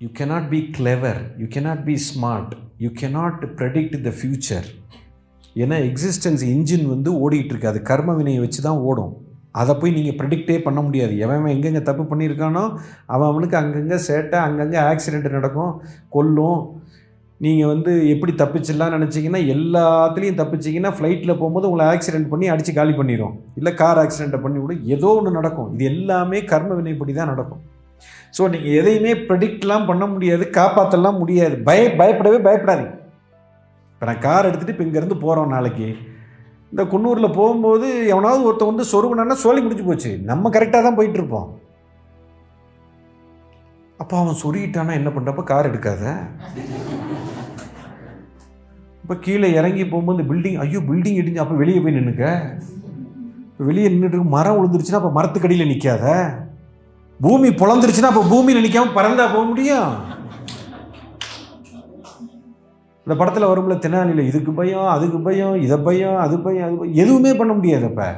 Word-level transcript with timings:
You 0.00 0.08
cannot 0.16 0.44
be 0.50 0.58
clever 0.76 1.18
you 1.40 1.46
cannot 1.52 1.78
be 1.86 1.94
smart 2.06 2.50
you 2.84 2.88
cannot 2.98 3.44
predict 3.58 3.94
the 4.06 4.10
future 4.16 4.66
ஏன்னா 5.62 5.76
existence 5.86 6.42
engine 6.54 6.84
வந்து 6.90 7.10
ஓடிக்கிட்டு 7.22 7.52
இருக்கு 7.52 7.70
அது 7.70 7.80
கர்ம 7.90 8.14
வினையை 8.18 8.40
வச்சு 8.42 8.60
தான் 8.66 8.80
ஓடும். 8.88 9.12
அதை 9.60 9.74
போய் 9.80 9.94
நீங்கள் 9.96 10.16
ப்ரெடிக்டே 10.18 10.56
பண்ண 10.66 10.80
முடியாது. 10.86 11.14
எவன் 11.24 11.46
எங்கெங்கே 11.52 11.82
தப்பு 11.88 12.04
பண்ணியிருக்கானோ 12.10 12.64
அவன் 13.14 13.28
அவனுக்கு 13.30 13.56
அங்கங்கே 13.60 13.98
சேட்டை 14.08 14.40
அங்கங்கே 14.48 14.78
ஆக்சிடெண்ட் 14.90 15.28
நடக்கும் 15.36 15.72
கொல்லும். 16.16 16.60
நீங்கள் 17.40 17.72
வந்து 17.72 17.94
எப்படி 18.14 18.34
தப்பிச்சிடலாம் 18.42 18.94
நினச்சிங்கன்னா 18.96 19.40
எல்லாத்துலேயும் 19.54 20.40
தப்பிச்சிங்கன்னா 20.42 20.92
ஃப்ளைட்டில் 20.98 21.38
போகும்போது 21.40 21.68
உங்களை 21.70 21.86
ஆக்சிடென்ட் 21.94 22.30
பண்ணி 22.34 22.48
அடித்து 22.54 22.74
காலி 22.80 22.96
பண்ணிடும் 23.00 23.34
இல்லை 23.60 23.72
கார் 23.80 24.02
ஆக்சிடெண்ட்டை 24.04 24.42
பண்ணி 24.44 24.60
விட 24.64 24.76
ஏதோ 24.96 25.14
ஒன்று 25.20 25.38
நடக்கும். 25.38 25.72
இது 25.76 25.88
எல்லாமே 25.94 26.40
கர்ம 26.52 26.76
வினைப்படி 26.80 27.14
தான் 27.20 27.32
நடக்கும். 27.34 27.62
ஸோ 28.36 28.42
நீங்கள் 28.54 28.76
எதையுமே 28.80 29.12
ப்ரெடிக்ட்லாம் 29.28 29.88
பண்ண 29.90 30.04
முடியாது 30.14 30.44
காப்பாற்றலாம் 30.58 31.20
முடியாது. 31.22 31.56
பய 31.68 31.82
பயப்படவே 32.00 32.38
பயப்படாதீங்க. 32.46 32.94
இப்போ 33.92 34.06
நான் 34.08 34.24
கார் 34.26 34.48
எடுத்துகிட்டு 34.48 34.74
இப்போ 34.74 34.86
இங்கேருந்து 34.86 35.22
போகிறோம் 35.24 35.54
நாளைக்கு. 35.56 35.88
இந்த 36.72 36.82
குன்னூரில் 36.92 37.36
போகும்போது 37.38 37.86
எவனாவது 38.12 38.46
ஒருத்தன் 38.48 38.72
வந்து 38.72 38.84
சொருகுனான்னா 38.92 39.36
சொல்லி 39.44 39.60
முடிஞ்சு 39.64 39.86
போச்சு. 39.88 40.10
நம்ம 40.30 40.50
கரெக்டாக 40.56 40.82
தான் 40.86 40.98
போயிட்டு 40.98 41.18
இருப்போம். 41.20 41.48
அப்போ 44.02 44.14
அவன் 44.22 44.40
சொருகிட்டானா 44.42 44.94
என்ன 45.00 45.10
பண்ணுறப்ப 45.12 45.42
கார் 45.50 45.68
எடுக்காத? 45.70 46.02
இப்போ 49.02 49.14
கீழே 49.26 49.48
இறங்கி 49.58 49.82
போகும்போது 49.90 50.22
பில்டிங் 50.30 50.58
ஐயோ 50.62 50.80
பில்டிங் 50.88 51.18
இடிஞ்சு 51.20 51.42
அப்போ 51.42 51.56
வெளியே 51.62 51.80
போய் 51.82 51.96
நின்றுக்க 51.96 52.24
இப்போ 53.50 53.64
வெளியே 53.68 53.88
நின்றுட்டு 53.92 54.34
மரம் 54.36 54.56
விழுந்துருச்சுன்னா 54.58 55.00
அப்போ 55.00 55.12
மரத்துக்கடியில் 55.18 55.70
நிற்காத 55.70 56.04
பூமி 57.24 57.48
பொழந்துருச்சுன்னா 57.60 58.10
அப்போ 58.12 58.22
பூமியில் 58.32 58.60
நினைக்காம 58.60 58.94
பறந்தா 58.96 59.24
போக 59.34 59.44
முடியும் 59.50 59.90
இந்த 63.06 63.14
படத்தில் 63.18 63.50
வரும்ல 63.50 63.74
தெனாலியில் 63.82 64.28
இதுக்கு 64.30 64.52
பயம் 64.58 64.88
அதுக்கு 64.94 65.18
பயம் 65.26 65.56
இதை 65.64 65.76
பயம் 65.88 66.16
அது 66.22 66.36
பயம் 66.46 66.70
அது 66.72 66.76
பயம். 66.78 66.94
எதுவுமே 67.02 67.32
பண்ண 67.40 67.52
முடியாது 67.58 67.84
அப்போ. 67.90 68.08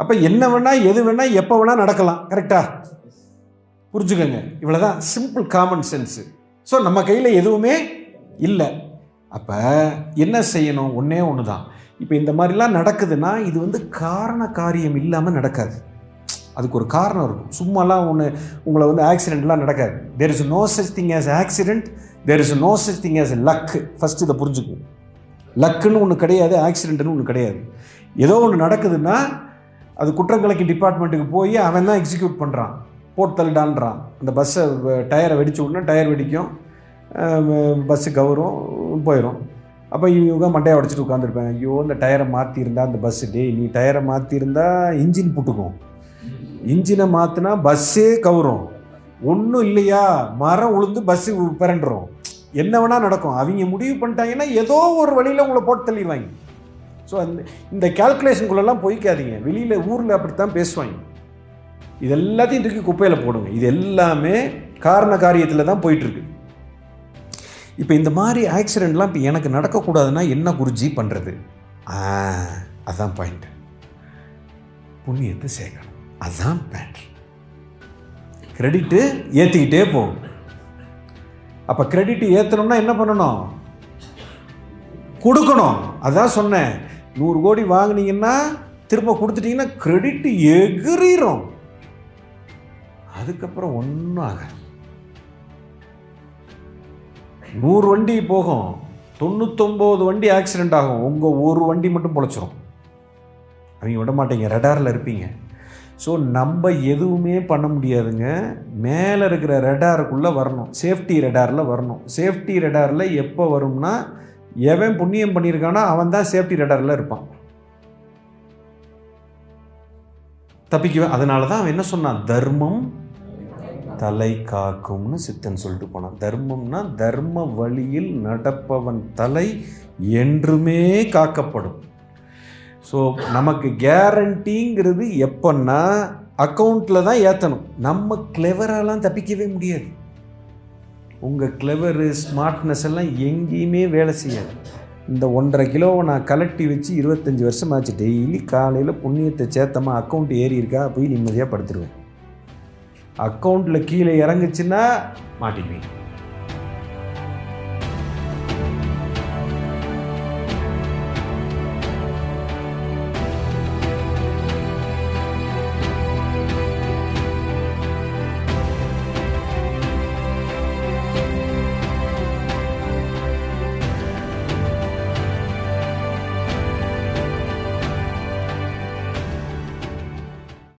அப்போ 0.00 0.14
என்ன 0.28 0.42
வேணால் 0.52 0.84
எது 0.90 1.00
வேணால் 1.06 1.34
எப்போ 1.40 1.54
வேணால் 1.60 1.82
நடக்கலாம். 1.82 2.20
கரெக்டாக 2.30 2.70
புரிஞ்சுக்கோங்க. 3.94 4.38
இவ்வளோதான் 4.62 5.00
சிம்பிள் 5.12 5.46
காமன் 5.56 5.84
சென்ஸு 5.90 6.22
ஸோ 6.66 6.76
நம்ம 6.86 6.98
கையில் 7.08 7.36
எதுவுமே 7.40 7.74
இல்லை. 8.48 8.68
அப்போ 9.36 9.56
என்ன 10.24 10.36
செய்யணும்? 10.54 10.92
ஒன்றே 11.00 11.20
ஒன்று 11.30 11.44
தான் 11.52 11.64
இப்போ 12.02 12.14
இந்த 12.20 12.32
மாதிரிலாம் 12.38 12.76
நடக்குதுன்னா 12.78 13.32
இது 13.48 13.58
வந்து 13.64 13.78
காரண 14.02 14.42
காரியம் 14.60 14.96
இல்லாமல் 15.02 15.36
நடக்காது. 15.38 15.76
அதுக்கு 16.56 16.78
ஒரு 16.80 16.86
காரணம் 16.96 17.24
இருக்கும். 17.26 17.50
சும்மாலாம் 17.58 18.06
ஒன்று 18.10 18.26
உங்களை 18.68 18.86
வந்து 18.90 19.04
ஆக்சிடெண்ட்லாம் 19.10 19.62
நடக்காது. 19.64 19.94
There 20.20 20.34
is 20.34 20.44
no 20.54 20.62
such 20.74 20.92
thing 20.98 21.12
as 21.18 21.28
accident 21.40 21.86
there 22.28 22.42
is 22.44 22.54
no 22.66 22.72
such 22.84 23.00
thing 23.04 23.18
as 23.22 23.34
luck 23.50 23.74
first 24.00 24.24
இதை 24.26 24.36
புரிஞ்சுக்கும் 24.42 24.82
லக்குன்னு 25.64 26.02
ஒன்று 26.04 26.16
கிடையாது 26.24 26.54
ஆக்சிடென்ட்னு 26.66 27.14
ஒன்று 27.14 27.30
கிடையாது. 27.30 27.60
ஏதோ 28.24 28.36
ஒன்று 28.44 28.64
நடக்குதுன்னா 28.64 29.16
அது 30.02 30.10
குற்றங்கலைக்கு 30.18 30.64
டிபார்ட்மெண்ட்டுக்கு 30.72 31.26
போய் 31.36 31.56
அவன் 31.68 31.88
தான் 31.88 32.00
எக்ஸிக்யூட் 32.02 32.40
பண்ணுறான் 32.42 32.74
போட்டு 33.16 33.34
தள்ளிடான்றான் 33.38 33.98
அந்த 34.20 34.30
பஸ்ஸை 34.38 34.62
டயரை 35.10 35.34
வெடிச்ச 35.40 35.58
உடனே 35.64 35.82
டயர் 35.90 36.10
வெடிக்கும். 36.12 36.50
பஸ்ஸு 37.88 38.10
கவரும் 38.18 39.02
போயிடும் 39.08 39.40
அப்போ 39.94 40.06
இவங்க 40.10 40.46
மண்டையை 40.54 40.76
உடச்சிட்டு 40.78 41.04
உட்காந்துருப்பேன் 41.04 41.48
ஐயோ 41.52 41.72
இந்த 41.84 41.94
டயரை 42.02 42.26
மாற்றிருந்தா 42.34 42.82
அந்த 42.88 42.98
பஸ்ஸு 43.02 43.26
டேய் 43.34 43.50
நீ 43.56 43.64
டயரை 43.74 44.00
மாற்றிருந்தா 44.10 44.66
இன்ஜின் 45.02 45.34
புட்டுக்கும். 45.36 45.74
இன்ஜினை 46.72 47.06
மாற்றினா 47.16 47.52
பஸ்ஸே 47.66 48.08
கவுரும். 48.26 48.64
ஒன்றும் 49.30 49.64
இல்லையா? 49.68 50.02
மரம் 50.42 50.74
உளுந்து 50.76 51.00
பஸ்ஸு 51.10 51.32
பிறண்டுறோம் 51.62 52.06
என்ன 52.62 52.74
வேணால் 52.82 53.04
நடக்கும். 53.06 53.36
அவங்க 53.40 53.66
முடிவு 53.74 53.94
பண்ணிட்டாங்கன்னா 54.00 54.46
ஏதோ 54.62 54.78
ஒரு 55.02 55.12
வழியில் 55.18 55.44
உங்களை 55.44 55.62
போட்டு 55.68 55.86
தள்ளிடுவாங்க. 55.88 56.28
ஸோ 57.10 57.14
அந்த 57.24 57.38
இந்த 57.74 57.86
கேல்குலேஷனுக்குள்ளெல்லாம் 58.00 58.82
போய்க்காதீங்க. 58.84 59.36
வெளியில் 59.46 59.84
ஊரில் 59.90 60.16
அப்படித்தான் 60.16 60.56
பேசுவாங்க. 60.58 60.96
இது 62.04 62.12
எல்லாத்தையும் 62.18 62.64
தூக்கி 62.64 62.82
குப்பையில் 62.88 63.22
போடுங்க. 63.24 63.48
இது 63.58 63.66
எல்லாமே 63.74 64.36
காரண 64.86 65.14
காரியத்தில் 65.24 65.68
தான் 65.70 65.82
போயிட்டுருக்கு. 65.84 66.22
இப்போ 67.82 67.92
இந்த 68.00 68.10
மாதிரி 68.18 68.40
ஆக்சிடெண்ட்லாம் 68.58 69.10
இப்போ 69.10 69.22
எனக்கு 69.30 69.48
நடக்கக்கூடாதுன்னா 69.56 70.22
என்ன 70.34 70.50
குருஜி 70.60 70.88
பண்ணுறது 70.98 71.32
அதான் 72.90 73.14
பாயிண்ட் 73.18 73.46
புண்ணியத்தை 75.04 75.48
சேர்க்கணும் 75.58 75.91
அதுதான் 76.22 76.60
பேண்ட் 76.70 76.98
கிரெடிட்டு 78.56 78.98
ஏற்றிக்கிட்டே 79.36 79.92
போகும். 79.92 80.16
அப்போ 81.66 81.86
கிரெடிட் 81.86 82.22
ஏற்றணும்னா 82.22 82.76
என்ன 82.76 82.92
பண்ணணும்? 82.92 83.46
கொடுக்கணும். 85.18 85.76
அதான் 86.02 86.34
சொன்னேன். 86.38 86.72
நூறு 87.16 87.40
கோடி 87.40 87.62
வாங்கினீங்கன்னா 87.62 88.36
திரும்ப 88.86 89.18
கொடுத்துட்டீங்கன்னா 89.20 89.76
கிரெடிட் 89.76 90.26
எகிரிரும். 90.26 91.44
அதுக்கப்புறம் 93.16 93.74
ஒன்றும் 93.74 94.24
ஆகாது. 94.24 94.54
நூறு 97.60 97.88
வண்டி 97.88 98.22
போகும். 98.22 98.76
தொண்ணூத்தொம்பது 99.20 100.04
வண்டி 100.04 100.30
ஆக்சிடெண்ட் 100.30 100.74
ஆகும். 100.74 101.02
உங்கள் 101.02 101.38
ஒரு 101.40 101.64
வண்டி 101.64 101.90
மட்டும் 101.90 102.16
பொழைச்சிரும். 102.16 102.52
அவங்க 103.80 104.12
விட 104.12 104.12
மாட்டீங்க. 104.12 104.38
ரெடாரில் 104.38 104.92
இருப்பீங்க. 104.94 105.26
ஸோ 106.04 106.12
நம்ம 106.36 106.70
எதுவுமே 106.92 107.36
பண்ண 107.50 107.66
முடியாதுங்க. 107.74 108.26
மேலே 108.86 109.22
இருக்கிற 109.30 109.52
ரெடாருக்குள்ளே 109.68 110.30
வரணும். 110.38 110.70
சேஃப்டி 110.80 111.16
ரெடாரில் 111.26 111.68
வரணும். 111.72 112.00
சேஃப்டி 112.16 112.54
ரெடாரில் 112.64 113.04
எப்போ 113.22 113.44
வரும்னா 113.54 113.92
எவன் 114.72 114.96
புண்ணியம் 115.00 115.34
பண்ணியிருக்கானோ 115.36 115.82
அவன் 115.92 116.14
தான் 116.14 116.30
சேஃப்டி 116.32 116.56
ரெடாரில் 116.62 116.96
இருப்பான். 116.96 117.22
தப்பிக்குவேன் 120.72 121.14
அதனால 121.16 121.46
தான் 121.46 121.60
அவன் 121.60 121.72
என்ன 121.74 121.86
சொன்னான்? 121.92 122.20
தர்மம் 122.32 122.82
தலை 124.02 124.30
காக்கும்னு 124.50 125.16
சித்தன் 125.24 125.62
சொல்லிட்டு 125.62 125.88
போனான். 125.94 126.18
தர்மம்னா 126.22 126.78
தர்ம 127.02 127.44
வழியில் 127.58 128.10
நடப்பவன் 128.26 129.00
தலை 129.20 129.46
என்றுமே 130.22 130.80
காக்கப்படும். 131.16 131.78
ஸோ 132.90 132.98
நமக்கு 133.36 133.68
கேரண்டிங்கிறது 133.86 135.04
எப்போன்னா 135.26 135.80
அக்கௌண்ட்டில் 136.44 137.06
தான் 137.08 137.20
ஏற்றணும் 137.28 137.64
நம்ம 137.86 138.16
கிளெவரெல்லாம் 138.36 139.02
தப்பிக்கவே 139.06 139.46
முடியாது. 139.54 139.86
உங்கள் 141.28 141.56
கிளெவரு 141.60 142.06
ஸ்மார்ட்னஸ் 142.22 142.84
எல்லாம் 142.88 143.10
எங்கேயுமே 143.28 143.82
வேலை 143.96 144.14
செய்யாது. 144.22 144.52
இந்த 145.12 145.24
ஒன்றரை 145.38 145.66
கிலோவை 145.74 146.02
நான் 146.10 146.28
கலட்டி 146.30 146.64
வச்சு 146.72 146.90
இருபத்தஞ்சி 147.00 147.42
வருஷம் 147.48 147.72
ஆச்சு 147.76 147.92
டெய்லி 148.02 148.40
காலையில் 148.52 149.00
புண்ணியத்தை 149.02 149.46
சேர்த்தமா 149.56 149.94
அக்கௌண்ட் 150.00 150.32
ஏறி 150.42 150.60
இருக்கா 150.60 150.82
போய் 150.96 151.12
நிம்மதியாக 151.14 151.48
படுத்துருவேன். 151.52 151.96
அக்கௌண்ட்டில் 153.28 153.86
கீழே 153.90 154.14
இறங்குச்சுன்னா 154.24 154.82
மாட்டிக்குவேன் 155.40 155.88